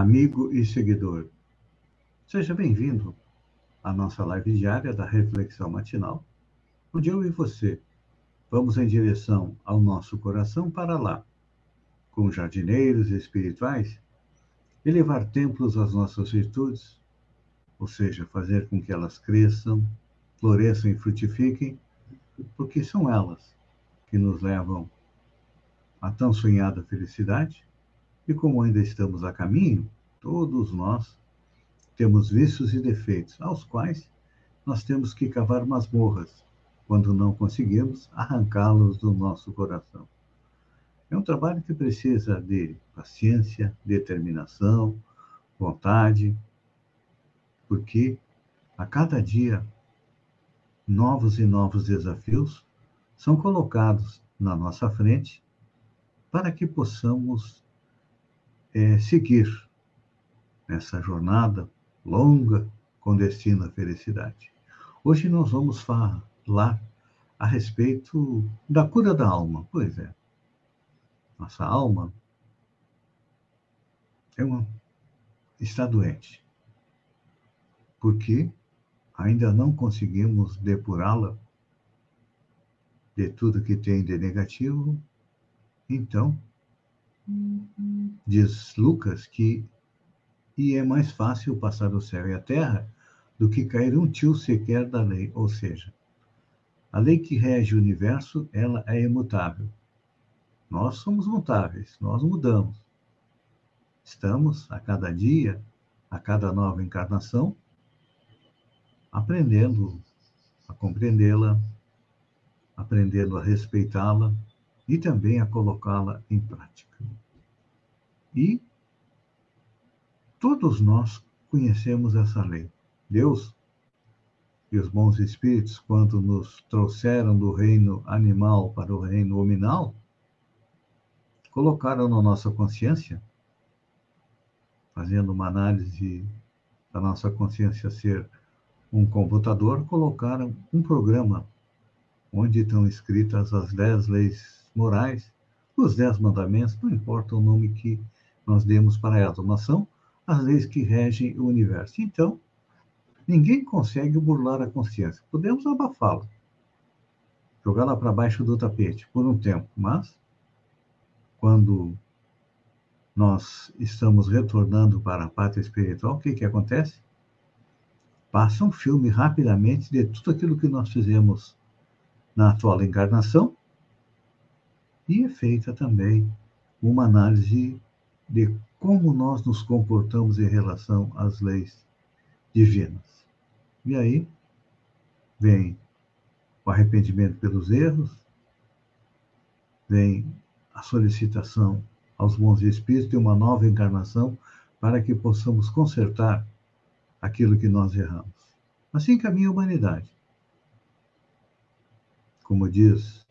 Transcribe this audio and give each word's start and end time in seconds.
amigo 0.00 0.52
e 0.52 0.66
seguidor. 0.66 1.28
Seja 2.26 2.52
bem-vindo 2.52 3.14
à 3.80 3.92
nossa 3.92 4.24
live 4.24 4.52
diária 4.58 4.92
da 4.92 5.06
Reflexão 5.06 5.70
Matinal, 5.70 6.24
onde 6.92 7.10
eu 7.10 7.24
e 7.24 7.30
você 7.30 7.80
vamos 8.50 8.76
em 8.76 8.88
direção 8.88 9.56
ao 9.64 9.80
nosso 9.80 10.18
coração 10.18 10.68
para 10.68 10.98
lá, 10.98 11.24
com 12.10 12.28
jardineiros 12.28 13.10
espirituais, 13.10 14.00
elevar 14.84 15.30
templos 15.30 15.76
às 15.76 15.94
nossas 15.94 16.32
virtudes, 16.32 17.00
ou 17.78 17.86
seja, 17.86 18.26
fazer 18.26 18.68
com 18.68 18.82
que 18.82 18.92
elas 18.92 19.16
cresçam, 19.16 19.86
floresçam 20.40 20.90
e 20.90 20.96
frutifiquem, 20.96 21.78
porque 22.56 22.82
são 22.82 23.08
elas 23.08 23.54
que 24.08 24.18
nos 24.18 24.42
levam 24.42 24.90
à 26.00 26.10
tão 26.10 26.32
sonhada 26.32 26.82
felicidade 26.82 27.64
e 28.26 28.34
como 28.34 28.62
ainda 28.62 28.80
estamos 28.80 29.22
a 29.22 29.32
caminho, 29.32 29.88
todos 30.20 30.72
nós 30.72 31.18
temos 31.96 32.30
vícios 32.30 32.74
e 32.74 32.80
defeitos, 32.80 33.40
aos 33.40 33.64
quais 33.64 34.08
nós 34.64 34.82
temos 34.82 35.12
que 35.12 35.28
cavar 35.28 35.66
masmorras, 35.66 36.44
quando 36.86 37.14
não 37.14 37.34
conseguimos 37.34 38.10
arrancá-los 38.12 38.98
do 38.98 39.12
nosso 39.12 39.52
coração. 39.52 40.08
É 41.10 41.16
um 41.16 41.22
trabalho 41.22 41.62
que 41.62 41.74
precisa 41.74 42.40
de 42.40 42.76
paciência, 42.94 43.76
determinação, 43.84 44.98
vontade, 45.58 46.36
porque 47.68 48.18
a 48.76 48.84
cada 48.84 49.22
dia 49.22 49.64
novos 50.86 51.38
e 51.38 51.46
novos 51.46 51.86
desafios 51.86 52.64
são 53.16 53.36
colocados 53.36 54.22
na 54.38 54.56
nossa 54.56 54.90
frente 54.90 55.42
para 56.30 56.50
que 56.50 56.66
possamos 56.66 57.63
é, 58.74 58.98
seguir 58.98 59.46
essa 60.68 61.00
jornada 61.00 61.70
longa 62.04 62.68
com 63.00 63.16
destino 63.16 63.64
à 63.64 63.70
felicidade. 63.70 64.52
Hoje 65.04 65.28
nós 65.28 65.52
vamos 65.52 65.80
falar 65.80 66.82
a 67.38 67.46
respeito 67.46 68.50
da 68.68 68.86
cura 68.86 69.14
da 69.14 69.28
alma. 69.28 69.66
Pois 69.70 69.96
é, 69.98 70.12
nossa 71.38 71.64
alma 71.64 72.12
é 74.36 74.44
uma, 74.44 74.66
está 75.60 75.86
doente, 75.86 76.44
porque 78.00 78.50
ainda 79.16 79.52
não 79.52 79.72
conseguimos 79.72 80.56
depurá-la 80.56 81.36
de 83.16 83.28
tudo 83.28 83.62
que 83.62 83.76
tem 83.76 84.02
de 84.02 84.18
negativo, 84.18 85.00
então 85.88 86.36
Diz 88.26 88.76
Lucas 88.76 89.26
que 89.26 89.64
e 90.56 90.76
é 90.76 90.84
mais 90.84 91.10
fácil 91.10 91.56
passar 91.56 91.94
o 91.94 92.00
céu 92.00 92.28
e 92.28 92.34
a 92.34 92.40
terra 92.40 92.88
do 93.38 93.48
que 93.48 93.64
cair 93.64 93.96
um 93.98 94.08
tio 94.10 94.34
sequer 94.34 94.88
da 94.88 95.02
lei, 95.02 95.32
ou 95.34 95.48
seja, 95.48 95.92
a 96.92 97.00
lei 97.00 97.18
que 97.18 97.36
rege 97.36 97.74
o 97.74 97.78
universo, 97.78 98.48
ela 98.52 98.84
é 98.86 99.00
imutável. 99.02 99.68
Nós 100.70 100.96
somos 100.96 101.26
mutáveis, 101.26 101.96
nós 102.00 102.22
mudamos. 102.22 102.80
Estamos 104.04 104.70
a 104.70 104.78
cada 104.78 105.10
dia, 105.10 105.60
a 106.10 106.18
cada 106.18 106.52
nova 106.52 106.84
encarnação, 106.84 107.56
aprendendo 109.10 110.00
a 110.68 110.74
compreendê-la, 110.74 111.60
aprendendo 112.76 113.36
a 113.36 113.42
respeitá-la, 113.42 114.32
e 114.86 114.98
também 114.98 115.40
a 115.40 115.46
colocá-la 115.46 116.22
em 116.30 116.38
prática. 116.38 116.98
E 118.34 118.60
todos 120.40 120.80
nós 120.80 121.24
conhecemos 121.50 122.14
essa 122.14 122.42
lei. 122.42 122.68
Deus 123.08 123.54
e 124.72 124.78
os 124.78 124.88
bons 124.88 125.20
espíritos, 125.20 125.78
quando 125.78 126.20
nos 126.20 126.60
trouxeram 126.68 127.38
do 127.38 127.52
reino 127.52 128.02
animal 128.06 128.70
para 128.70 128.92
o 128.92 128.98
reino 128.98 129.38
hominal, 129.38 129.94
colocaram 131.52 132.08
na 132.08 132.20
nossa 132.20 132.50
consciência, 132.50 133.22
fazendo 134.92 135.30
uma 135.30 135.46
análise 135.46 136.26
da 136.92 137.00
nossa 137.00 137.30
consciência 137.30 137.88
ser 137.88 138.28
um 138.92 139.06
computador, 139.06 139.84
colocaram 139.86 140.56
um 140.72 140.82
programa 140.82 141.46
onde 142.32 142.60
estão 142.60 142.84
escritas 142.84 143.52
as 143.52 143.72
dez 143.72 144.08
leis 144.08 144.68
morais, 144.74 145.32
os 145.76 145.94
dez 145.94 146.18
mandamentos, 146.18 146.76
não 146.82 146.90
importa 146.90 147.36
o 147.36 147.40
nome 147.40 147.68
que 147.68 148.00
nós 148.46 148.64
demos 148.64 148.96
para 148.96 149.18
elas, 149.18 149.36
são 149.62 149.86
as 150.26 150.42
leis 150.42 150.66
que 150.66 150.82
regem 150.82 151.38
o 151.38 151.46
universo. 151.46 152.00
Então, 152.00 152.40
ninguém 153.26 153.64
consegue 153.64 154.18
burlar 154.18 154.62
a 154.62 154.70
consciência. 154.70 155.22
Podemos 155.30 155.66
abafá-la, 155.66 156.26
jogá-la 157.64 157.96
para 157.96 158.12
baixo 158.12 158.44
do 158.44 158.56
tapete 158.56 159.08
por 159.12 159.26
um 159.26 159.38
tempo, 159.38 159.68
mas 159.76 160.18
quando 161.38 161.96
nós 163.14 163.72
estamos 163.78 164.28
retornando 164.28 165.00
para 165.00 165.24
a 165.24 165.28
pátria 165.28 165.60
espiritual, 165.60 166.16
o 166.16 166.18
que, 166.18 166.32
que 166.32 166.44
acontece? 166.44 167.00
Passa 168.32 168.64
um 168.64 168.72
filme 168.72 169.08
rapidamente 169.08 169.90
de 169.90 170.04
tudo 170.06 170.32
aquilo 170.32 170.56
que 170.56 170.66
nós 170.66 170.90
fizemos 170.90 171.56
na 172.34 172.50
atual 172.50 172.82
encarnação 172.82 173.56
e 175.08 175.24
é 175.24 175.28
feita 175.28 175.72
também 175.72 176.30
uma 176.82 177.04
análise 177.04 177.80
de 178.28 178.54
como 178.78 179.12
nós 179.12 179.44
nos 179.44 179.62
comportamos 179.62 180.38
em 180.38 180.46
relação 180.46 181.12
às 181.16 181.40
leis 181.40 181.86
divinas. 182.54 183.26
E 183.84 183.94
aí 183.96 184.28
vem 185.38 185.78
o 186.64 186.70
arrependimento 186.70 187.38
pelos 187.38 187.70
erros, 187.70 188.16
vem 189.88 190.26
a 190.72 190.82
solicitação 190.82 191.82
aos 192.16 192.36
bons 192.36 192.62
espíritos 192.62 193.10
de 193.10 193.16
uma 193.16 193.34
nova 193.34 193.66
encarnação 193.66 194.38
para 194.80 195.02
que 195.02 195.14
possamos 195.14 195.68
consertar 195.68 196.46
aquilo 197.20 197.58
que 197.58 197.68
nós 197.68 197.94
erramos. 197.94 198.34
Assim 198.92 199.18
caminha 199.18 199.48
a 199.48 199.50
humanidade. 199.50 200.10
Como 202.42 202.68
diz 202.68 203.26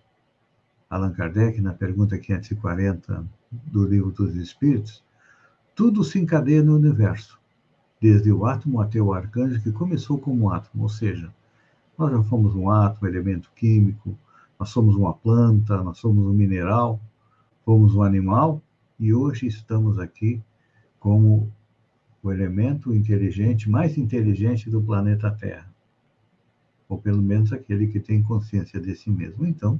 Allan 0.89 1.13
Kardec, 1.13 1.61
na 1.61 1.73
pergunta 1.73 2.17
540 2.17 3.25
do 3.65 3.85
Livro 3.85 4.11
dos 4.11 4.35
Espíritos, 4.35 5.03
tudo 5.75 6.03
se 6.03 6.19
encadeia 6.19 6.63
no 6.63 6.75
universo, 6.75 7.39
desde 8.01 8.31
o 8.31 8.45
átomo 8.45 8.79
até 8.79 9.01
o 9.01 9.13
arcanjo, 9.13 9.61
que 9.61 9.71
começou 9.71 10.17
como 10.17 10.49
átomo, 10.49 10.83
ou 10.83 10.89
seja, 10.89 11.33
nós 11.97 12.11
já 12.11 12.21
fomos 12.23 12.55
um 12.55 12.69
átomo, 12.69 13.07
elemento 13.07 13.51
químico, 13.55 14.17
nós 14.59 14.69
somos 14.69 14.95
uma 14.95 15.13
planta, 15.13 15.81
nós 15.83 15.97
somos 15.97 16.25
um 16.25 16.33
mineral, 16.33 16.99
fomos 17.65 17.95
um 17.95 18.03
animal, 18.03 18.61
e 18.99 19.13
hoje 19.13 19.47
estamos 19.47 19.99
aqui 19.99 20.41
como 20.99 21.51
o 22.21 22.31
elemento 22.31 22.93
inteligente, 22.93 23.69
mais 23.69 23.97
inteligente 23.97 24.69
do 24.69 24.81
planeta 24.81 25.29
Terra. 25.29 25.69
Ou 26.87 26.97
pelo 26.97 27.21
menos 27.21 27.51
aquele 27.51 27.87
que 27.87 27.99
tem 27.99 28.23
consciência 28.23 28.79
de 28.79 28.95
si 28.95 29.09
mesmo. 29.09 29.45
Então, 29.45 29.79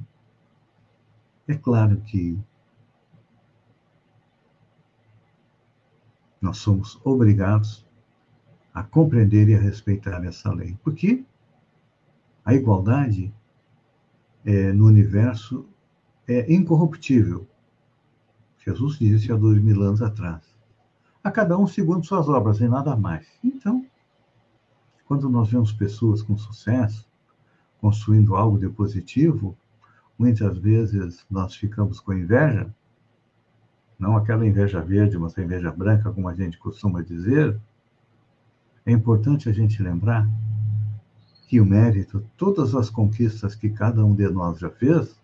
é 1.48 1.54
claro 1.54 1.96
que 2.02 2.38
nós 6.44 6.58
somos 6.58 7.00
obrigados 7.02 7.86
a 8.74 8.82
compreender 8.82 9.48
e 9.48 9.54
a 9.54 9.58
respeitar 9.58 10.22
essa 10.26 10.52
lei, 10.52 10.76
porque 10.84 11.24
a 12.44 12.52
igualdade 12.52 13.32
é, 14.44 14.70
no 14.70 14.84
universo 14.84 15.66
é 16.28 16.52
incorruptível. 16.52 17.46
Jesus 18.58 18.98
disse 18.98 19.32
há 19.32 19.36
dois 19.36 19.58
mil 19.62 19.80
anos 19.82 20.02
atrás. 20.02 20.42
A 21.22 21.30
cada 21.30 21.56
um 21.56 21.66
segundo 21.66 22.04
suas 22.04 22.28
obras 22.28 22.60
e 22.60 22.68
nada 22.68 22.94
mais. 22.94 23.26
Então, 23.42 23.86
quando 25.06 25.30
nós 25.30 25.48
vemos 25.48 25.72
pessoas 25.72 26.20
com 26.20 26.36
sucesso, 26.36 27.08
construindo 27.80 28.36
algo 28.36 28.58
de 28.58 28.68
positivo, 28.68 29.56
muitas 30.18 30.58
vezes 30.58 31.24
nós 31.30 31.54
ficamos 31.54 32.00
com 32.00 32.12
inveja, 32.12 32.74
não 33.98 34.16
aquela 34.16 34.46
inveja 34.46 34.80
verde, 34.80 35.18
mas 35.18 35.36
a 35.38 35.42
inveja 35.42 35.70
branca, 35.70 36.12
como 36.12 36.28
a 36.28 36.34
gente 36.34 36.58
costuma 36.58 37.02
dizer, 37.02 37.58
é 38.86 38.92
importante 38.92 39.48
a 39.48 39.52
gente 39.52 39.82
lembrar 39.82 40.28
que 41.46 41.60
o 41.60 41.66
mérito, 41.66 42.24
todas 42.36 42.74
as 42.74 42.90
conquistas 42.90 43.54
que 43.54 43.70
cada 43.70 44.04
um 44.04 44.14
de 44.14 44.28
nós 44.28 44.58
já 44.58 44.70
fez, 44.70 45.18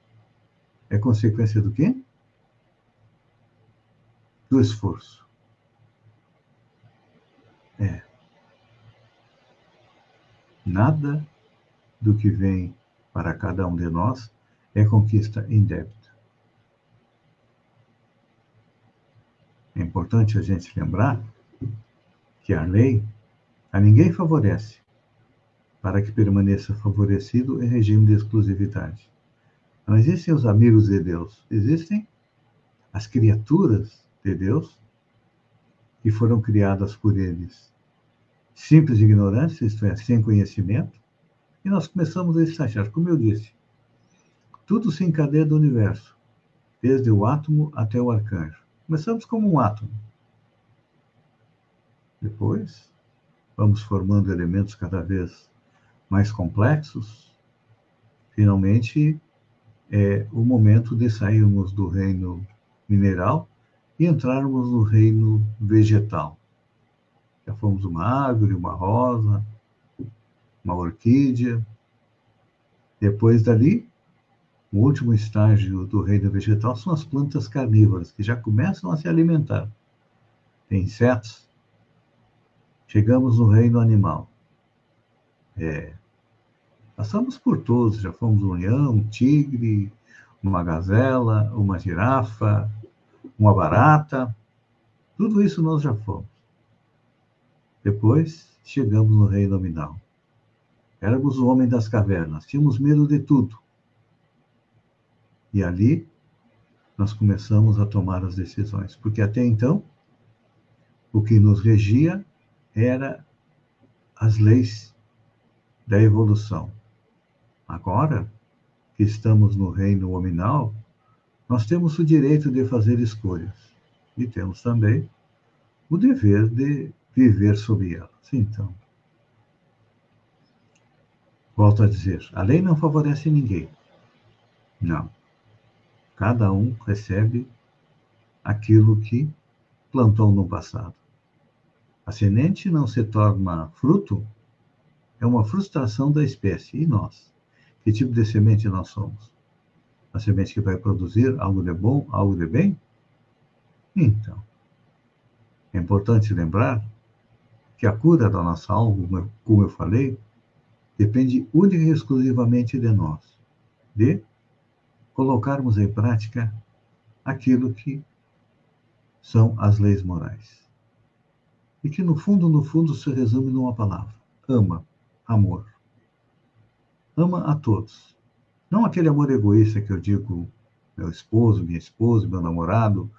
é 0.89 0.99
consequência 0.99 1.61
do 1.61 1.73
quê? 1.73 1.97
Do 4.49 4.61
esforço. 4.61 5.27
É. 7.79 8.03
Nada 10.65 11.27
do 12.01 12.15
que 12.15 12.31
vem 12.31 12.75
para 13.13 13.35
cada 13.35 13.67
um 13.67 13.77
de 13.77 13.89
nós 13.89 14.33
é 14.75 14.85
conquista 14.85 15.47
indébita. 15.49 16.00
É 16.00 16.00
importante 19.91 20.39
a 20.39 20.43
gente 20.43 20.73
lembrar 20.79 21.21
que 22.43 22.55
a 22.55 22.63
lei 22.63 23.03
a 23.73 23.81
ninguém 23.81 24.13
favorece, 24.13 24.79
para 25.83 26.01
que 26.01 26.13
permaneça 26.13 26.75
favorecido 26.75 27.63
em 27.63 27.67
regime 27.67 28.07
de 28.07 28.15
exclusividade. 28.15 29.11
Não 29.85 29.97
existem 29.97 30.33
os 30.33 30.47
amigos 30.47 30.87
de 30.87 31.01
Deus, 31.01 31.45
existem 31.51 32.07
as 32.93 33.09
criaturas 33.09 34.07
de 34.25 34.33
Deus 34.33 34.79
que 36.03 36.11
foram 36.13 36.41
criadas 36.41 36.95
por 36.95 37.19
eles. 37.19 37.73
Simples 38.55 39.01
ignorância, 39.01 39.65
isto 39.65 39.85
é, 39.87 39.97
sem 39.97 40.23
conhecimento, 40.23 41.01
e 41.65 41.69
nós 41.69 41.89
começamos 41.89 42.37
a 42.37 42.45
estagiar. 42.45 42.91
Como 42.91 43.09
eu 43.09 43.17
disse, 43.17 43.53
tudo 44.67 44.93
se 44.93 45.03
encadeia 45.03 45.45
do 45.45 45.57
universo, 45.57 46.17
desde 46.81 47.11
o 47.11 47.27
átomo 47.27 47.73
até 47.75 48.01
o 48.01 48.11
arcanjo. 48.11 48.60
Começamos 48.91 49.25
como 49.25 49.49
um 49.49 49.61
átomo. 49.61 49.89
Depois, 52.21 52.91
vamos 53.57 53.81
formando 53.83 54.33
elementos 54.33 54.75
cada 54.75 55.01
vez 55.01 55.49
mais 56.09 56.33
complexos. 56.33 57.33
Finalmente, 58.33 59.17
é 59.93 60.27
o 60.33 60.45
momento 60.45 60.97
de 60.97 61.09
sairmos 61.09 61.71
do 61.71 61.87
reino 61.87 62.45
mineral 62.89 63.49
e 63.97 64.07
entrarmos 64.07 64.69
no 64.73 64.83
reino 64.83 65.41
vegetal. 65.61 66.37
Já 67.47 67.55
fomos 67.55 67.85
uma 67.85 68.05
árvore, 68.05 68.55
uma 68.55 68.73
rosa, 68.73 69.47
uma 70.65 70.75
orquídea. 70.75 71.65
Depois 72.99 73.45
dali, 73.45 73.89
o 74.73 74.79
último 74.79 75.13
estágio 75.13 75.85
do 75.87 76.01
reino 76.01 76.31
vegetal 76.31 76.77
são 76.77 76.93
as 76.93 77.05
plantas 77.05 77.49
carnívoras, 77.49 78.13
que 78.13 78.23
já 78.23 78.37
começam 78.37 78.91
a 78.91 78.97
se 78.97 79.09
alimentar. 79.09 79.69
Tem 80.69 80.85
insetos. 80.85 81.49
Chegamos 82.87 83.39
no 83.39 83.49
reino 83.49 83.81
animal. 83.81 84.31
É, 85.57 85.93
passamos 86.97 87.37
por 87.37 87.63
todos, 87.63 88.01
já 88.01 88.13
fomos 88.13 88.43
um 88.43 88.53
leão, 88.53 88.93
um 88.93 89.03
tigre, 89.03 89.93
uma 90.43 90.63
gazela, 90.63 91.53
uma 91.55 91.79
girafa, 91.79 92.71
uma 93.39 93.53
barata. 93.53 94.35
Tudo 95.17 95.43
isso 95.43 95.61
nós 95.63 95.83
já 95.83 95.95
fomos. 95.95 96.27
Depois 97.83 98.49
chegamos 98.65 99.17
no 99.17 99.27
reino 99.27 99.57
nominal. 99.57 99.97
Éramos 101.01 101.39
o 101.39 101.47
homem 101.47 101.67
das 101.67 101.89
cavernas, 101.89 102.47
tínhamos 102.47 102.79
medo 102.79 103.07
de 103.09 103.19
tudo. 103.19 103.60
E 105.53 105.63
ali 105.63 106.09
nós 106.97 107.13
começamos 107.13 107.79
a 107.79 107.87
tomar 107.87 108.25
as 108.25 108.35
decisões, 108.35 108.97
porque 108.97 109.23
até 109.23 109.45
então 109.45 109.83
o 111.13 111.23
que 111.23 111.41
nos 111.41 111.61
regia 111.61 112.25
era 112.75 113.25
as 114.17 114.39
leis 114.39 114.95
da 115.87 116.01
evolução. 116.01 116.71
Agora 117.67 118.31
que 118.97 119.03
estamos 119.03 119.57
no 119.57 119.71
reino 119.71 120.11
nominal, 120.11 120.75
nós 121.49 121.67
temos 121.67 121.99
o 121.99 122.05
direito 122.05 122.51
de 122.51 122.65
fazer 122.67 123.01
escolhas 123.01 123.75
e 124.17 124.27
temos 124.27 124.63
também 124.63 125.09
o 125.89 125.97
dever 125.97 126.49
de 126.49 126.93
viver 127.15 127.57
sob 127.57 127.95
elas. 127.95 128.11
Então, 128.33 128.73
Volto 131.61 131.83
a 131.83 131.87
dizer, 131.87 132.27
a 132.33 132.43
lei 132.43 132.63
não 132.63 132.75
favorece 132.75 133.31
ninguém. 133.31 133.69
Não. 134.81 135.11
Cada 136.21 136.53
um 136.53 136.77
recebe 136.87 137.49
aquilo 138.45 139.01
que 139.01 139.27
plantou 139.91 140.31
no 140.31 140.47
passado. 140.47 140.93
A 142.05 142.13
semente 142.13 142.71
não 142.71 142.87
se 142.87 143.03
torna 143.05 143.69
fruto, 143.69 144.23
é 145.19 145.25
uma 145.25 145.47
frustração 145.47 146.13
da 146.13 146.23
espécie. 146.23 146.77
E 146.77 146.87
nós? 146.87 147.33
Que 147.83 147.91
tipo 147.91 148.13
de 148.13 148.27
semente 148.27 148.69
nós 148.69 148.89
somos? 148.89 149.33
A 150.13 150.19
semente 150.19 150.53
que 150.53 150.61
vai 150.61 150.77
produzir 150.77 151.41
algo 151.41 151.63
de 151.63 151.73
bom, 151.73 152.07
algo 152.11 152.37
de 152.37 152.47
bem? 152.47 152.79
Então, 153.97 154.43
é 155.73 155.79
importante 155.79 156.35
lembrar 156.35 156.85
que 157.79 157.87
a 157.87 157.97
cura 157.97 158.29
da 158.29 158.43
nossa 158.43 158.75
alma, 158.75 159.27
como 159.43 159.63
eu 159.63 159.71
falei, 159.71 160.19
depende 160.99 161.49
única 161.51 161.83
e 161.83 161.89
exclusivamente 161.89 162.79
de 162.79 162.93
nós, 162.93 163.39
de 163.97 164.23
colocarmos 165.21 165.77
em 165.77 165.87
prática 165.87 166.51
aquilo 167.23 167.75
que 167.75 168.03
são 169.21 169.55
as 169.59 169.79
leis 169.79 170.03
morais. 170.03 170.67
E 171.85 171.91
que, 171.91 172.03
no 172.03 172.17
fundo, 172.17 172.49
no 172.49 172.65
fundo, 172.65 172.95
se 172.95 173.13
resume 173.13 173.53
numa 173.53 173.75
palavra: 173.75 174.15
ama, 174.49 174.83
amor. 175.27 175.67
Ama 177.15 177.45
a 177.45 177.55
todos. 177.55 178.17
Não 178.71 178.87
aquele 178.87 179.11
amor 179.11 179.31
egoísta 179.31 179.83
que 179.83 179.93
eu 179.93 180.01
digo 180.01 180.49
meu 180.97 181.11
esposo, 181.11 181.63
minha 181.63 181.77
esposa, 181.77 182.27
meu 182.27 182.41
namorado, 182.41 183.11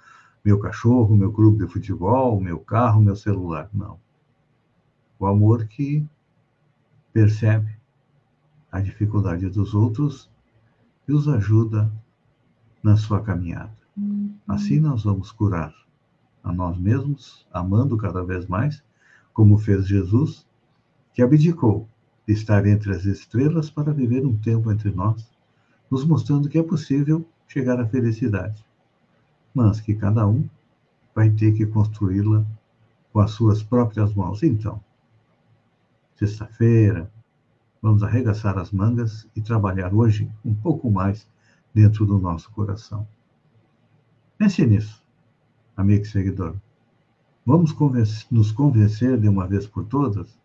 meu 0.44 0.58
cachorro, 0.58 1.16
meu 1.16 1.32
clube 1.32 1.64
de 1.64 1.72
futebol, 1.72 2.42
meu 2.42 2.58
carro, 2.58 3.00
meu 3.00 3.16
celular. 3.16 3.70
Não. 3.72 4.00
O 5.20 5.28
amor 5.28 5.68
que 5.68 6.04
percebe 7.14 7.78
a 8.72 8.82
dificuldade 8.82 9.48
dos 9.50 9.76
outros 9.76 10.31
e 11.08 11.14
os 11.14 11.28
ajuda 11.28 11.92
na 12.82 12.98
sua 12.98 13.22
caminhada. 13.22 13.76
Uhum. 13.98 14.34
Assim 14.48 14.80
nós 14.80 15.04
vamos 15.04 15.32
curar 15.32 15.74
a 16.44 16.52
nós 16.52 16.78
mesmos, 16.78 17.46
amando 17.54 17.98
cada 17.98 18.24
vez 18.24 18.48
mais, 18.48 18.84
como 19.34 19.58
fez 19.58 19.88
Jesus, 19.88 20.46
que 21.14 21.22
abdicou 21.22 21.88
de 22.28 22.34
estar 22.34 22.66
entre 22.66 22.92
as 22.92 23.06
estrelas 23.06 23.70
para 23.70 23.94
viver 23.94 24.26
um 24.26 24.38
tempo 24.38 24.72
entre 24.72 24.92
nós, 24.92 25.30
nos 25.90 26.06
mostrando 26.06 26.50
que 26.50 26.58
é 26.58 26.64
possível 26.64 27.26
chegar 27.48 27.80
à 27.80 27.86
felicidade, 27.86 28.64
mas 29.54 29.82
que 29.82 29.94
cada 29.94 30.26
um 30.28 30.48
vai 31.14 31.30
ter 31.30 31.52
que 31.54 31.66
construí-la 31.66 32.46
com 33.12 33.20
as 33.20 33.32
suas 33.32 33.62
próprias 33.62 34.14
mãos. 34.14 34.42
Então, 34.42 34.82
sexta-feira, 36.16 37.12
vamos 37.82 38.04
arregaçar 38.04 38.58
as 38.58 38.72
mangas 38.72 39.28
e 39.36 39.42
trabalhar 39.42 39.94
hoje 39.94 40.30
um 40.46 40.54
pouco 40.54 40.92
mais 40.92 41.28
dentro 41.74 42.06
do 42.06 42.20
nosso 42.20 42.52
coração. 42.52 43.08
Pense 44.38 44.66
nisso, 44.66 45.04
amigo 45.76 46.04
e 46.04 46.08
seguidor. 46.08 46.56
Vamos 47.46 47.76
nos 48.30 48.52
convencer 48.52 49.20
de 49.20 49.28
uma 49.28 49.48
vez 49.48 49.66
por 49.66 49.86
todas 49.86 50.40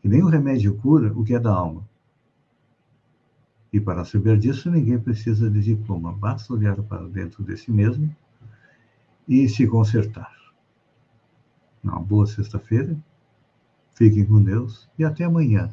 que 0.00 0.08
nenhum 0.08 0.28
remédio 0.28 0.76
cura 0.76 1.12
o 1.12 1.24
que 1.24 1.34
é 1.34 1.40
da 1.40 1.52
alma. 1.52 1.86
E 3.72 3.80
para 3.80 4.04
saber 4.04 4.38
disso, 4.38 4.70
ninguém 4.70 4.98
precisa 4.98 5.50
de 5.50 5.60
diploma, 5.60 6.12
basta 6.12 6.52
olhar 6.52 6.80
para 6.82 7.08
dentro 7.08 7.42
de 7.42 7.56
si 7.56 7.72
mesmo 7.72 8.14
e 9.26 9.48
se 9.48 9.66
consertar. 9.66 10.32
Uma 11.82 12.00
boa 12.00 12.26
sexta-feira, 12.26 12.96
fiquem 13.94 14.24
com 14.24 14.42
Deus 14.42 14.88
e 14.96 15.04
até 15.04 15.24
amanhã 15.24 15.72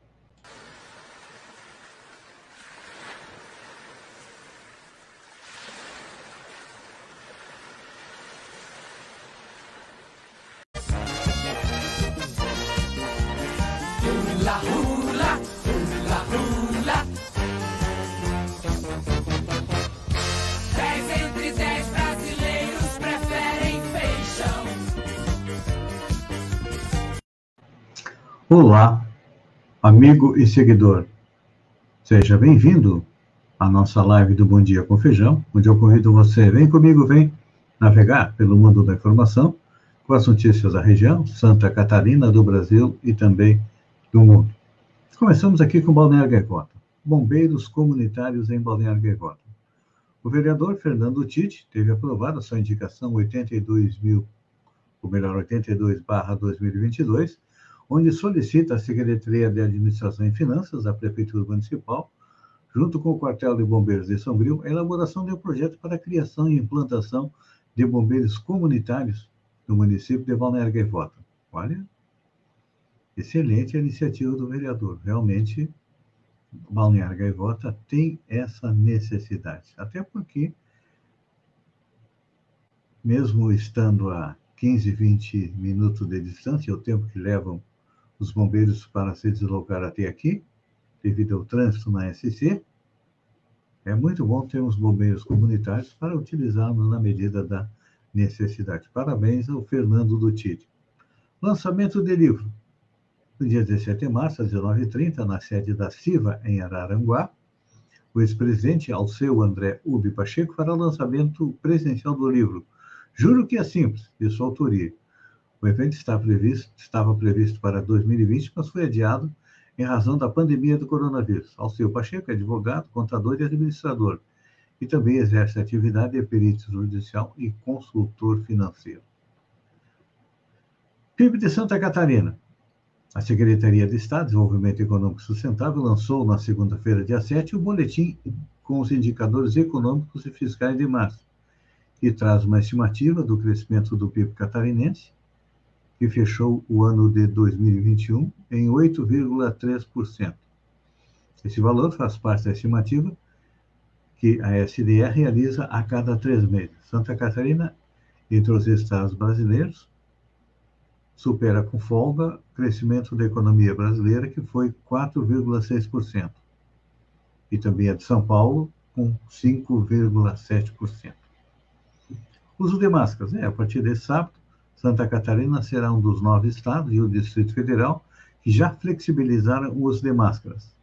Olá, 28.53 29.07
amigo 29.81 30.37
e 30.37 30.45
seguidor. 30.45 31.05
Seja 32.03 32.37
bem-vindo 32.37 33.01
à 33.57 33.69
nossa 33.69 34.03
live 34.03 34.33
do 34.33 34.45
Bom 34.45 34.61
Dia 34.61 34.83
com 34.83 34.97
Feijão, 34.97 35.41
onde 35.55 35.69
eu 35.69 35.79
convido 35.79 36.11
você, 36.11 36.51
vem 36.51 36.69
comigo, 36.69 37.07
vem 37.07 37.31
navegar 37.79 38.35
pelo 38.35 38.57
mundo 38.57 38.83
da 38.83 38.93
informação 38.93 39.55
com 40.05 40.13
as 40.13 40.27
notícias 40.27 40.73
da 40.73 40.81
região, 40.81 41.25
Santa 41.25 41.69
Catarina, 41.69 42.29
do 42.29 42.43
Brasil 42.43 42.97
e 43.01 43.13
também 43.13 43.61
do 44.11 44.19
mundo. 44.19 44.53
Começamos 45.17 45.61
aqui 45.61 45.81
com 45.81 45.93
Balneário 45.93 46.31
Gaivota. 46.31 46.75
Bombeiros 47.05 47.69
comunitários 47.69 48.49
em 48.49 48.59
Balneário 48.59 49.01
Gaivota. 49.01 49.39
O 50.21 50.29
vereador 50.29 50.75
Fernando 50.75 51.23
Tite 51.23 51.65
teve 51.71 51.89
aprovada 51.89 52.41
sua 52.41 52.59
indicação 52.59 53.13
82 53.13 53.97
mil, 53.99 54.27
ou 55.01 55.09
melhor, 55.09 55.37
82/2022, 55.37 57.37
onde 57.93 58.09
solicita 58.13 58.75
a 58.75 58.79
Secretaria 58.79 59.51
de 59.51 59.59
Administração 59.59 60.25
e 60.25 60.31
Finanças 60.31 60.85
da 60.85 60.93
Prefeitura 60.93 61.43
Municipal, 61.43 62.09
junto 62.73 62.97
com 63.01 63.09
o 63.09 63.19
Quartel 63.19 63.57
de 63.57 63.65
Bombeiros 63.65 64.07
de 64.07 64.17
Sombrio, 64.17 64.61
a 64.63 64.69
elaboração 64.69 65.25
de 65.25 65.33
um 65.33 65.37
projeto 65.37 65.77
para 65.77 65.95
a 65.95 65.99
criação 65.99 66.49
e 66.49 66.57
implantação 66.57 67.29
de 67.75 67.85
bombeiros 67.85 68.37
comunitários 68.37 69.29
no 69.67 69.75
município 69.75 70.23
de 70.23 70.33
Balneário 70.33 70.71
Gaivota. 70.71 71.19
Olha, 71.51 71.85
excelente 73.17 73.75
a 73.75 73.81
iniciativa 73.81 74.37
do 74.37 74.47
vereador. 74.47 74.97
Realmente, 75.03 75.69
Balneário 76.69 77.17
Gaivota 77.17 77.77
tem 77.89 78.17
essa 78.29 78.71
necessidade. 78.73 79.73
Até 79.75 80.01
porque, 80.01 80.53
mesmo 83.03 83.51
estando 83.51 84.09
a 84.11 84.37
15, 84.55 84.91
20 84.91 85.53
minutos 85.57 86.07
de 86.07 86.21
distância, 86.21 86.73
o 86.73 86.77
tempo 86.77 87.05
que 87.07 87.19
levam 87.19 87.61
os 88.21 88.31
bombeiros 88.31 88.85
para 88.85 89.15
se 89.15 89.31
deslocar 89.31 89.83
até 89.83 90.07
aqui, 90.07 90.43
devido 91.01 91.35
ao 91.37 91.43
trânsito 91.43 91.89
na 91.89 92.13
SC, 92.13 92.63
é 93.83 93.95
muito 93.95 94.23
bom 94.23 94.45
termos 94.45 94.75
bombeiros 94.75 95.23
comunitários 95.23 95.95
para 95.95 96.15
utilizarmos 96.15 96.87
na 96.87 96.99
medida 96.99 97.43
da 97.43 97.67
necessidade. 98.13 98.87
Parabéns 98.93 99.49
ao 99.49 99.63
Fernando 99.63 100.19
do 100.19 100.31
Tite. 100.31 100.69
Lançamento 101.41 102.03
de 102.03 102.15
livro. 102.15 102.53
No 103.39 103.49
dia 103.49 103.65
17 103.65 104.05
de 104.05 104.07
março, 104.07 104.43
às 104.43 104.53
19h30, 104.53 105.25
na 105.25 105.41
sede 105.41 105.73
da 105.73 105.89
CIVA, 105.89 106.39
em 106.45 106.61
Araranguá, 106.61 107.31
o 108.13 108.21
ex-presidente 108.21 108.91
Alceu 108.91 109.41
André 109.41 109.81
Ubi 109.83 110.11
Pacheco 110.11 110.53
fará 110.53 110.73
o 110.73 110.77
lançamento 110.77 111.57
presencial 111.59 112.15
do 112.15 112.29
livro 112.29 112.67
Juro 113.15 113.47
que 113.47 113.57
é 113.57 113.63
Simples, 113.63 114.11
de 114.19 114.29
sua 114.29 114.45
autoria. 114.45 114.93
O 115.61 115.67
evento 115.67 115.93
estava 115.93 116.23
previsto, 116.23 116.71
estava 116.75 117.13
previsto 117.13 117.59
para 117.59 117.83
2020, 117.83 118.51
mas 118.55 118.69
foi 118.69 118.85
adiado 118.85 119.31
em 119.77 119.83
razão 119.83 120.17
da 120.17 120.27
pandemia 120.27 120.75
do 120.75 120.87
coronavírus. 120.87 121.53
Alceu 121.55 121.91
Pacheco 121.91 122.31
é 122.31 122.33
advogado, 122.33 122.87
contador 122.91 123.39
e 123.39 123.43
administrador, 123.43 124.19
e 124.79 124.87
também 124.87 125.17
exerce 125.17 125.59
atividade 125.59 126.13
de 126.13 126.23
perito 126.23 126.71
judicial 126.71 127.33
e 127.37 127.51
consultor 127.63 128.41
financeiro. 128.41 129.01
PIB 131.15 131.37
de 131.37 131.49
Santa 131.49 131.79
Catarina. 131.79 132.39
A 133.13 133.21
Secretaria 133.21 133.85
de 133.85 133.97
Estado 133.97 134.21
de 134.21 134.25
Desenvolvimento 134.27 134.81
Econômico 134.81 135.21
Sustentável 135.21 135.83
lançou 135.83 136.25
na 136.25 136.39
segunda-feira, 136.39 137.03
dia 137.03 137.21
7, 137.21 137.55
o 137.55 137.59
boletim 137.59 138.17
com 138.63 138.79
os 138.79 138.91
indicadores 138.91 139.55
econômicos 139.55 140.25
e 140.25 140.31
fiscais 140.31 140.75
de 140.75 140.87
março, 140.87 141.23
que 141.99 142.11
traz 142.11 142.45
uma 142.45 142.59
estimativa 142.59 143.21
do 143.21 143.37
crescimento 143.37 143.95
do 143.95 144.09
PIB 144.09 144.31
catarinense 144.33 145.11
que 146.01 146.09
fechou 146.09 146.65
o 146.67 146.83
ano 146.83 147.11
de 147.11 147.27
2021 147.27 148.31
em 148.49 148.69
8,3%. 148.69 150.33
Esse 151.45 151.61
valor 151.61 151.91
faz 151.91 152.17
parte 152.17 152.45
da 152.45 152.53
estimativa 152.53 153.15
que 154.17 154.41
a 154.41 154.57
SDR 154.57 155.11
realiza 155.13 155.65
a 155.65 155.83
cada 155.83 156.17
três 156.17 156.43
meses. 156.43 156.75
Santa 156.89 157.15
Catarina, 157.15 157.75
entre 158.31 158.51
os 158.51 158.65
estados 158.65 159.13
brasileiros, 159.13 159.87
supera 161.15 161.61
com 161.61 161.79
folga 161.79 162.29
o 162.33 162.55
crescimento 162.55 163.15
da 163.15 163.25
economia 163.25 163.75
brasileira, 163.75 164.27
que 164.27 164.41
foi 164.41 164.73
4,6%, 164.89 166.31
e 167.51 167.59
também 167.59 167.89
a 167.89 167.93
de 167.93 168.03
São 168.03 168.25
Paulo, 168.25 168.73
com 168.95 169.15
5,7%. 169.29 171.13
Uso 172.57 172.79
de 172.79 172.89
máscaras. 172.89 173.35
É, 173.35 173.45
a 173.45 173.51
partir 173.51 173.83
desse 173.83 174.01
sábado, 174.01 174.40
Santa 174.81 175.07
Catarina 175.07 175.61
será 175.61 175.93
um 175.93 176.01
dos 176.01 176.23
nove 176.23 176.47
estados 176.47 176.91
e 176.91 176.99
o 176.99 177.07
Distrito 177.07 177.53
Federal 177.53 178.03
que 178.41 178.49
já 178.49 178.71
flexibilizaram 178.71 179.69
o 179.71 179.83
uso 179.83 180.01
de 180.01 180.11
máscaras. 180.11 180.75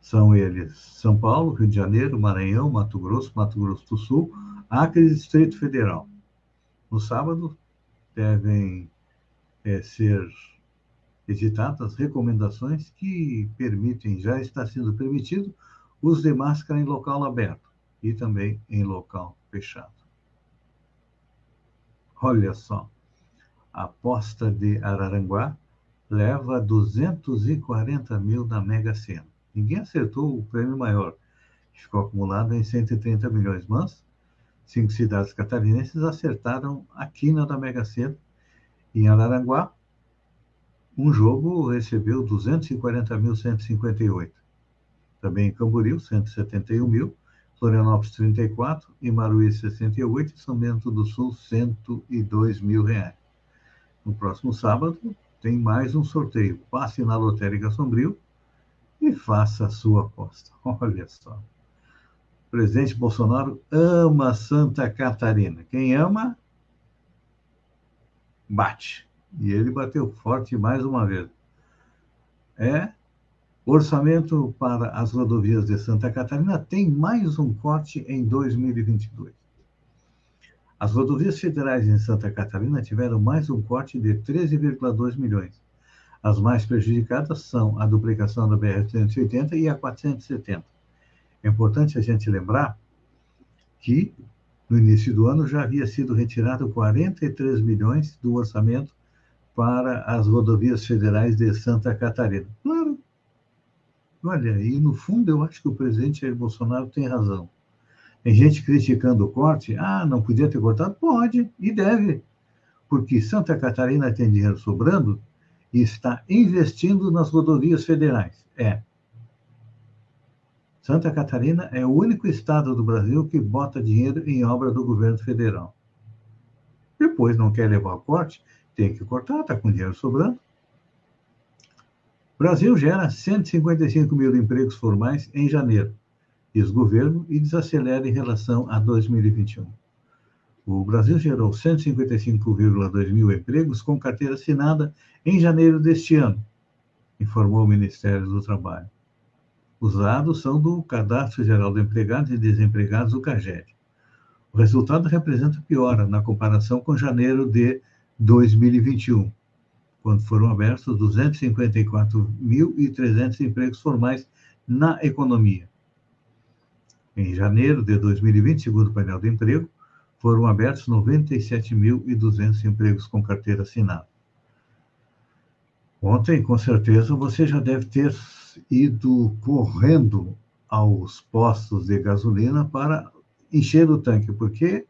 São 0.00 0.32
eles 0.32 0.78
São 0.78 1.18
Paulo, 1.18 1.54
Rio 1.54 1.66
de 1.66 1.74
Janeiro, 1.74 2.20
Maranhão, 2.20 2.70
Mato 2.70 2.96
Grosso, 3.00 3.32
Mato 3.34 3.58
Grosso 3.58 3.84
do 3.88 3.96
Sul, 3.96 4.32
Acre 4.70 5.06
e 5.06 5.08
Distrito 5.12 5.58
Federal. 5.58 6.08
No 6.88 7.00
sábado, 7.00 7.58
devem 8.14 8.88
é, 9.64 9.82
ser 9.82 10.24
editadas 11.26 11.96
recomendações 11.96 12.90
que 12.90 13.50
permitem, 13.56 14.20
já 14.20 14.40
está 14.40 14.64
sendo 14.68 14.94
permitido, 14.94 15.52
uso 16.00 16.22
de 16.22 16.32
máscara 16.32 16.78
em 16.78 16.84
local 16.84 17.24
aberto 17.24 17.72
e 18.00 18.14
também 18.14 18.60
em 18.70 18.84
local 18.84 19.36
fechado. 19.50 20.03
Olha 22.26 22.54
só, 22.54 22.88
a 23.70 23.82
aposta 23.82 24.50
de 24.50 24.82
Araranguá 24.82 25.58
leva 26.08 26.58
240 26.58 28.18
mil 28.18 28.46
da 28.46 28.62
Mega 28.62 28.94
Sena. 28.94 29.26
Ninguém 29.54 29.80
acertou 29.80 30.38
o 30.38 30.42
prêmio 30.42 30.78
maior, 30.78 31.14
que 31.74 31.82
ficou 31.82 32.00
acumulado 32.00 32.54
em 32.54 32.64
130 32.64 33.28
milhões, 33.28 33.66
mas 33.66 34.02
cinco 34.64 34.90
cidades 34.90 35.34
catarinenses 35.34 36.02
acertaram 36.02 36.86
a 36.94 37.06
quina 37.06 37.44
da 37.44 37.58
Mega 37.58 37.84
Sena. 37.84 38.16
Em 38.94 39.06
Araranguá, 39.06 39.70
um 40.96 41.12
jogo 41.12 41.68
recebeu 41.68 42.24
240.158. 42.24 44.32
Também 45.20 45.48
em 45.48 45.52
Camboriú, 45.52 46.00
171 46.00 46.88
mil. 46.88 47.14
Florianópolis 47.64 48.10
34, 48.10 48.94
Imaruí 49.00 49.50
68 49.50 50.34
e 50.34 50.38
São 50.38 50.54
Bento 50.54 50.90
do 50.90 51.06
Sul 51.06 51.32
102 51.32 52.60
mil 52.60 52.84
reais. 52.84 53.14
No 54.04 54.12
próximo 54.12 54.52
sábado 54.52 55.16
tem 55.40 55.58
mais 55.58 55.94
um 55.94 56.04
sorteio. 56.04 56.58
Passe 56.70 57.02
na 57.02 57.16
Lotérica 57.16 57.70
Sombrio 57.70 58.18
e 59.00 59.14
faça 59.14 59.64
a 59.64 59.70
sua 59.70 60.02
aposta. 60.02 60.50
Olha 60.62 61.08
só. 61.08 61.42
O 62.48 62.50
presidente 62.50 62.94
Bolsonaro 62.94 63.58
ama 63.72 64.34
Santa 64.34 64.90
Catarina. 64.90 65.64
Quem 65.70 65.94
ama, 65.94 66.36
bate. 68.46 69.08
E 69.40 69.50
ele 69.50 69.70
bateu 69.70 70.12
forte 70.12 70.54
mais 70.54 70.84
uma 70.84 71.06
vez. 71.06 71.30
É 72.58 72.92
Orçamento 73.66 74.54
para 74.58 74.90
as 74.90 75.12
rodovias 75.12 75.64
de 75.64 75.78
Santa 75.78 76.12
Catarina 76.12 76.58
tem 76.58 76.90
mais 76.90 77.38
um 77.38 77.54
corte 77.54 78.04
em 78.06 78.22
2022. 78.22 79.32
As 80.78 80.92
rodovias 80.92 81.40
federais 81.40 81.88
em 81.88 81.96
Santa 81.96 82.30
Catarina 82.30 82.82
tiveram 82.82 83.18
mais 83.18 83.48
um 83.48 83.62
corte 83.62 83.98
de 83.98 84.16
13,2 84.16 85.16
milhões. 85.16 85.62
As 86.22 86.38
mais 86.38 86.66
prejudicadas 86.66 87.40
são 87.44 87.80
a 87.80 87.86
duplicação 87.86 88.46
da 88.46 88.58
BR-380 88.58 89.54
e 89.54 89.66
a 89.66 89.74
470. 89.74 90.62
É 91.42 91.48
importante 91.48 91.96
a 91.96 92.02
gente 92.02 92.28
lembrar 92.28 92.78
que 93.80 94.12
no 94.68 94.76
início 94.76 95.14
do 95.14 95.26
ano 95.26 95.46
já 95.46 95.62
havia 95.62 95.86
sido 95.86 96.12
retirado 96.12 96.68
43 96.68 97.62
milhões 97.62 98.18
do 98.22 98.34
orçamento 98.34 98.94
para 99.56 100.02
as 100.02 100.26
rodovias 100.26 100.84
federais 100.84 101.36
de 101.36 101.54
Santa 101.54 101.94
Catarina. 101.94 102.46
Claro, 102.62 102.83
Olha, 104.24 104.58
e 104.58 104.80
no 104.80 104.94
fundo 104.94 105.30
eu 105.30 105.42
acho 105.42 105.60
que 105.60 105.68
o 105.68 105.74
presidente 105.74 106.22
Jair 106.22 106.34
Bolsonaro 106.34 106.86
tem 106.86 107.06
razão. 107.06 107.48
Tem 108.22 108.34
gente 108.34 108.64
criticando 108.64 109.26
o 109.26 109.28
corte. 109.28 109.76
Ah, 109.76 110.06
não 110.06 110.22
podia 110.22 110.48
ter 110.48 110.58
cortado? 110.58 110.94
Pode 110.94 111.50
e 111.60 111.70
deve. 111.70 112.22
Porque 112.88 113.20
Santa 113.20 113.54
Catarina 113.58 114.10
tem 114.10 114.30
dinheiro 114.30 114.56
sobrando 114.56 115.20
e 115.70 115.82
está 115.82 116.22
investindo 116.26 117.10
nas 117.10 117.28
rodovias 117.28 117.84
federais. 117.84 118.42
É. 118.56 118.80
Santa 120.80 121.10
Catarina 121.10 121.68
é 121.72 121.84
o 121.84 121.92
único 121.92 122.26
estado 122.26 122.74
do 122.74 122.82
Brasil 122.82 123.26
que 123.26 123.38
bota 123.38 123.82
dinheiro 123.82 124.26
em 124.28 124.42
obra 124.42 124.70
do 124.70 124.84
governo 124.84 125.18
federal. 125.18 125.74
Depois 126.98 127.36
não 127.36 127.52
quer 127.52 127.68
levar 127.68 127.94
o 127.94 128.00
corte, 128.00 128.42
tem 128.74 128.94
que 128.94 129.04
cortar, 129.04 129.40
está 129.40 129.54
com 129.56 129.70
dinheiro 129.70 129.94
sobrando. 129.94 130.38
Brasil 132.36 132.76
gera 132.76 133.08
155 133.08 134.14
mil 134.16 134.34
empregos 134.34 134.74
formais 134.74 135.30
em 135.32 135.48
janeiro, 135.48 135.94
diz 136.52 136.68
governo, 136.68 137.24
e 137.28 137.38
desacelera 137.38 138.08
em 138.08 138.12
relação 138.12 138.68
a 138.68 138.80
2021. 138.80 139.64
O 140.66 140.84
Brasil 140.84 141.16
gerou 141.16 141.52
155,2 141.52 143.12
mil 143.12 143.30
empregos 143.30 143.80
com 143.80 144.00
carteira 144.00 144.34
assinada 144.34 144.92
em 145.24 145.38
janeiro 145.38 145.78
deste 145.78 146.16
ano, 146.16 146.44
informou 147.20 147.64
o 147.64 147.68
Ministério 147.68 148.26
do 148.26 148.40
Trabalho. 148.40 148.90
Os 149.78 149.94
dados 149.94 150.42
são 150.42 150.60
do 150.60 150.82
Cadastro 150.82 151.44
Geral 151.44 151.72
de 151.72 151.82
Empregados 151.82 152.32
e 152.32 152.38
Desempregados, 152.38 153.14
o 153.14 153.20
CAGED. 153.20 153.76
O 154.52 154.58
resultado 154.58 155.08
representa 155.08 155.62
piora 155.68 156.04
na 156.04 156.20
comparação 156.20 156.80
com 156.80 156.96
janeiro 156.96 157.48
de 157.48 157.80
2021, 158.18 159.30
quando 160.04 160.22
foram 160.22 160.48
abertos 160.50 160.96
254.300 160.98 163.40
empregos 163.40 163.80
formais 163.80 164.28
na 164.68 165.02
economia. 165.02 165.66
Em 167.16 167.34
janeiro 167.34 167.82
de 167.82 167.96
2020, 167.96 168.64
segundo 168.64 168.88
o 168.88 168.92
painel 168.92 169.18
de 169.18 169.30
emprego, 169.30 169.66
foram 170.18 170.46
abertos 170.46 170.86
97.200 170.86 172.62
empregos 172.66 173.06
com 173.06 173.22
carteira 173.22 173.62
assinada. 173.62 174.06
Ontem, 176.02 176.42
com 176.42 176.58
certeza, 176.58 177.14
você 177.14 177.46
já 177.46 177.58
deve 177.58 177.86
ter 177.86 178.14
ido 178.70 179.34
correndo 179.40 180.36
aos 180.68 181.22
postos 181.22 181.86
de 181.86 181.98
gasolina 181.98 182.66
para 182.66 183.10
encher 183.50 183.90
o 183.90 183.96
tanque, 183.96 184.34
porque 184.34 184.86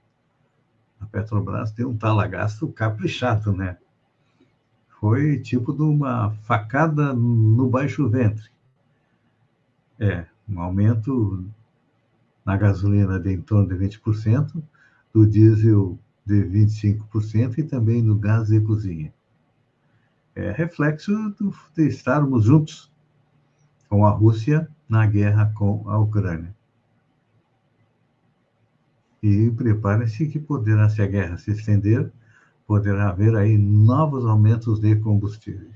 a 0.98 1.06
Petrobras 1.06 1.70
tem 1.70 1.86
um 1.86 1.96
talagasto 1.96 2.66
caprichado, 2.66 3.52
né? 3.52 3.78
Foi 5.04 5.38
tipo 5.38 5.70
de 5.74 5.82
uma 5.82 6.30
facada 6.30 7.12
no 7.12 7.68
baixo 7.68 8.08
ventre. 8.08 8.48
É, 10.00 10.24
um 10.48 10.58
aumento 10.58 11.44
na 12.42 12.56
gasolina 12.56 13.20
de 13.20 13.34
em 13.34 13.42
torno 13.42 13.68
de 13.68 13.74
20%, 13.74 14.62
do 15.12 15.26
diesel 15.26 15.98
de 16.24 16.42
25% 16.44 17.58
e 17.58 17.64
também 17.64 18.00
no 18.00 18.16
gás 18.16 18.48
de 18.48 18.58
cozinha. 18.62 19.12
É 20.34 20.50
reflexo 20.50 21.12
do, 21.38 21.54
de 21.76 21.86
estarmos 21.86 22.46
juntos 22.46 22.90
com 23.90 24.06
a 24.06 24.10
Rússia 24.10 24.66
na 24.88 25.06
guerra 25.06 25.52
com 25.54 25.86
a 25.86 25.98
Ucrânia. 25.98 26.56
E 29.22 29.50
prepare-se 29.50 30.26
que 30.28 30.38
poderá, 30.38 30.88
se 30.88 31.02
a 31.02 31.06
guerra 31.06 31.36
se 31.36 31.50
estender, 31.50 32.10
poderá 32.66 33.10
haver 33.10 33.36
aí 33.36 33.58
novos 33.58 34.24
aumentos 34.24 34.80
de 34.80 34.96
combustíveis. 34.96 35.74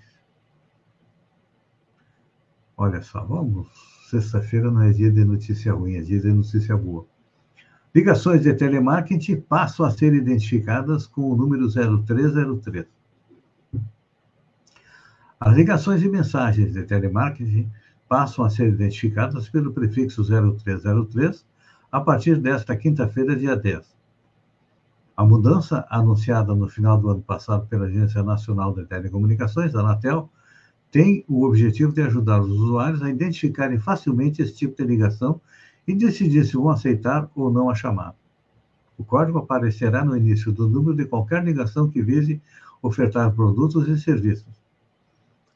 Olha 2.77 3.03
só, 3.03 3.25
vamos. 3.25 3.67
Sexta-feira 4.09 4.71
não 4.71 4.83
é 4.83 4.93
dia 4.93 5.11
de 5.11 5.25
notícia 5.25 5.73
ruim, 5.73 5.97
é 5.97 6.01
dia 6.01 6.21
de 6.21 6.33
notícia 6.33 6.77
boa. 6.77 7.07
Ligações 7.95 8.43
de 8.43 8.55
telemarketing 8.55 9.41
passam 9.41 9.85
a 9.85 9.91
ser 9.91 10.15
identificadas 10.15 11.07
com 11.07 11.31
o 11.33 11.37
número 11.37 11.69
0303. 11.69 12.87
As 15.41 15.55
ligações 15.55 16.03
e 16.03 16.09
mensagens 16.09 16.73
de 16.73 16.85
telemarketing 16.85 17.71
passam 18.09 18.45
a 18.45 18.51
ser 18.51 18.69
identificadas 18.69 19.49
pelo 19.49 19.73
prefixo 19.73 20.23
0303 20.25 21.45
a 21.91 22.01
partir 22.01 22.39
desta 22.39 22.77
quinta-feira, 22.77 23.35
dia 23.35 23.57
10. 23.57 23.98
A 25.19 25.25
mudança, 25.25 25.85
anunciada 25.91 26.55
no 26.55 26.69
final 26.69 26.97
do 26.97 27.09
ano 27.09 27.23
passado 27.23 27.67
pela 27.67 27.87
Agência 27.87 28.23
Nacional 28.23 28.73
de 28.73 28.85
Telecomunicações, 28.85 29.75
Anatel, 29.75 30.31
tem 30.93 31.25
o 31.27 31.45
objetivo 31.45 31.93
de 31.93 32.01
ajudar 32.03 32.41
os 32.41 32.49
usuários 32.49 33.03
a 33.03 33.11
identificarem 33.11 33.81
facilmente 33.81 34.41
esse 34.41 34.55
tipo 34.55 34.77
de 34.77 34.89
ligação 34.89 35.41
e 35.89 35.93
decidir 35.93 36.45
se 36.45 36.57
vão 36.57 36.69
aceitar 36.69 37.29
ou 37.35 37.51
não 37.51 37.69
a 37.69 37.75
chamada. 37.75 38.15
O 38.97 39.03
código 39.03 39.39
aparecerá 39.39 40.05
no 40.05 40.17
início 40.17 40.53
do 40.53 40.69
número 40.69 40.97
de 40.97 41.05
qualquer 41.05 41.43
ligação 41.43 41.91
que 41.91 42.01
vise 42.01 42.41
ofertar 42.81 43.35
produtos 43.35 43.89
e 43.89 43.99
serviços. 43.99 44.63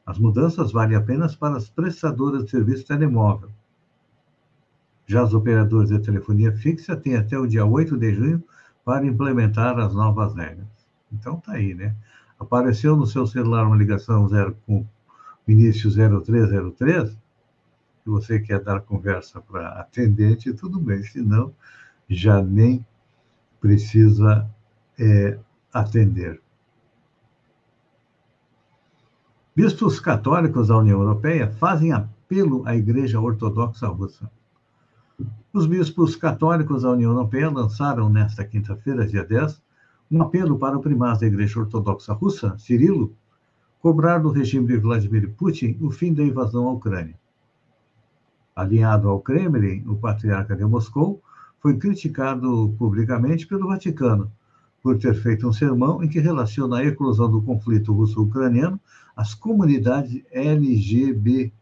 As 0.05 0.19
mudanças 0.19 0.73
valem 0.73 0.97
apenas 0.97 1.37
para 1.37 1.55
as 1.55 1.69
prestadoras 1.69 2.43
de 2.43 2.51
serviço 2.51 2.85
telemóvel. 2.85 3.49
Já 5.07 5.23
os 5.23 5.33
operadores 5.33 5.87
de 5.87 5.99
telefonia 5.99 6.51
fixa 6.51 6.97
têm 6.97 7.15
até 7.15 7.39
o 7.39 7.47
dia 7.47 7.65
8 7.65 7.95
de 7.95 8.13
junho 8.13 8.43
para 8.83 9.05
implementar 9.05 9.79
as 9.79 9.93
novas 9.93 10.35
regras. 10.35 10.67
Então 11.11 11.39
tá 11.39 11.53
aí, 11.53 11.73
né? 11.73 11.95
Apareceu 12.39 12.95
no 12.95 13.05
seu 13.05 13.25
celular 13.25 13.65
uma 13.65 13.77
ligação 13.77 14.27
zero 14.27 14.57
com 14.65 14.85
início 15.47 15.89
0303, 15.91 17.09
se 17.09 18.09
você 18.09 18.39
quer 18.39 18.59
dar 18.59 18.81
conversa 18.81 19.39
para 19.39 19.69
atendente, 19.79 20.53
tudo 20.53 20.79
bem, 20.79 21.01
senão 21.03 21.53
já 22.09 22.41
nem 22.41 22.85
precisa 23.61 24.49
é, 24.99 25.39
atender. 25.73 26.41
Bispos 29.55 29.99
católicos 29.99 30.67
da 30.67 30.77
União 30.77 30.99
Europeia 30.99 31.49
fazem 31.51 31.93
apelo 31.93 32.67
à 32.67 32.75
Igreja 32.75 33.21
Ortodoxa 33.21 33.87
Russa. 33.87 34.29
Os 35.53 35.67
bispos 35.67 36.15
católicos 36.15 36.81
da 36.81 36.89
União 36.89 37.11
Europeia 37.11 37.47
lançaram 37.47 38.09
nesta 38.09 38.43
quinta-feira, 38.43 39.05
dia 39.05 39.23
10, 39.23 39.61
um 40.09 40.19
apelo 40.23 40.57
para 40.57 40.75
o 40.75 40.81
primaz 40.81 41.19
da 41.19 41.27
Igreja 41.27 41.59
Ortodoxa 41.59 42.11
Russa, 42.11 42.57
Cirilo, 42.57 43.15
cobrar 43.79 44.17
do 44.17 44.31
regime 44.31 44.65
de 44.65 44.77
Vladimir 44.77 45.31
Putin 45.35 45.77
o 45.79 45.91
fim 45.91 46.11
da 46.11 46.23
invasão 46.23 46.67
à 46.67 46.71
Ucrânia. 46.71 47.13
Alinhado 48.55 49.07
ao 49.07 49.19
Kremlin, 49.19 49.83
o 49.85 49.95
patriarca 49.95 50.55
de 50.55 50.65
Moscou 50.65 51.21
foi 51.59 51.77
criticado 51.77 52.73
publicamente 52.79 53.45
pelo 53.45 53.67
Vaticano 53.67 54.31
por 54.81 54.97
ter 54.97 55.13
feito 55.13 55.47
um 55.47 55.53
sermão 55.53 56.03
em 56.03 56.09
que 56.09 56.19
relaciona 56.19 56.79
a 56.79 56.83
eclosão 56.83 57.29
do 57.29 57.43
conflito 57.43 57.93
russo-ucraniano 57.93 58.81
às 59.15 59.35
comunidades 59.35 60.19
LGBTQ+. 60.31 61.53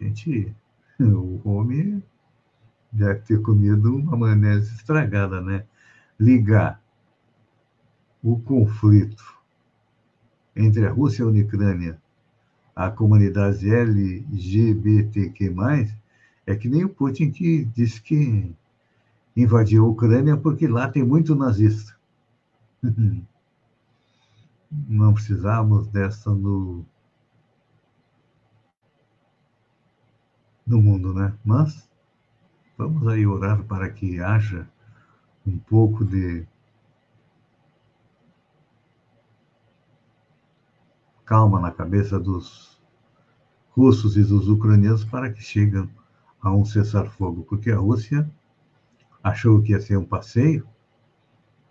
Gente, 0.00 0.54
o 0.98 1.40
homem 1.44 2.02
deve 2.90 3.20
ter 3.20 3.40
comido 3.42 3.94
uma 3.94 4.16
maionese 4.16 4.74
estragada, 4.74 5.42
né? 5.42 5.66
Ligar 6.18 6.82
o 8.22 8.38
conflito 8.40 9.22
entre 10.56 10.86
a 10.86 10.90
Rússia 10.90 11.22
e 11.24 11.26
a 11.26 11.44
Ucrânia 11.44 12.00
à 12.74 12.90
comunidade 12.90 13.70
LGBTQ+, 13.70 15.54
é 16.46 16.56
que 16.56 16.68
nem 16.68 16.84
o 16.84 16.88
Putin 16.88 17.30
que 17.30 17.66
disse 17.66 18.00
que 18.00 18.54
invadiu 19.36 19.84
a 19.84 19.88
Ucrânia 19.88 20.36
porque 20.36 20.66
lá 20.66 20.88
tem 20.88 21.04
muito 21.04 21.34
nazista. 21.34 21.94
Não 24.88 25.12
precisamos 25.12 25.88
dessa 25.88 26.30
no, 26.30 26.86
no 30.70 30.80
mundo, 30.80 31.12
né? 31.12 31.34
Mas 31.44 31.90
vamos 32.78 33.06
aí 33.08 33.26
orar 33.26 33.64
para 33.64 33.90
que 33.90 34.20
haja 34.20 34.68
um 35.44 35.58
pouco 35.58 36.04
de 36.04 36.46
calma 41.24 41.58
na 41.58 41.72
cabeça 41.72 42.20
dos 42.20 42.80
russos 43.70 44.16
e 44.16 44.22
dos 44.22 44.48
ucranianos 44.48 45.04
para 45.04 45.32
que 45.32 45.42
cheguem 45.42 45.90
a 46.40 46.52
um 46.52 46.64
cessar-fogo, 46.64 47.44
porque 47.48 47.72
a 47.72 47.78
Rússia 47.78 48.30
achou 49.22 49.60
que 49.60 49.72
ia 49.72 49.80
ser 49.80 49.96
um 49.96 50.04
passeio, 50.04 50.66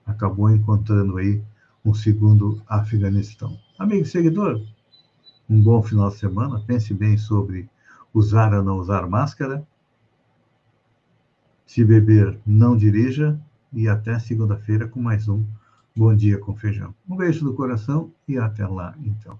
acabou 0.05 0.49
encontrando 0.49 1.17
aí 1.17 1.41
um 1.85 1.93
segundo 1.93 2.61
Afeganistão. 2.67 3.57
Amigo 3.77 4.05
seguidor, 4.05 4.61
um 5.49 5.61
bom 5.61 5.81
final 5.81 6.09
de 6.09 6.17
semana. 6.17 6.61
Pense 6.67 6.93
bem 6.93 7.17
sobre 7.17 7.69
usar 8.13 8.53
ou 8.53 8.63
não 8.63 8.77
usar 8.77 9.07
máscara. 9.07 9.65
Se 11.65 11.83
beber, 11.83 12.39
não 12.45 12.75
dirija. 12.75 13.39
E 13.71 13.87
até 13.87 14.17
segunda-feira 14.17 14.87
com 14.87 14.99
mais 14.99 15.27
um 15.27 15.45
Bom 15.95 16.15
Dia 16.15 16.39
com 16.39 16.55
Feijão. 16.55 16.95
Um 17.07 17.15
beijo 17.15 17.45
no 17.45 17.53
coração 17.53 18.11
e 18.27 18.37
até 18.37 18.65
lá, 18.65 18.95
então. 19.03 19.37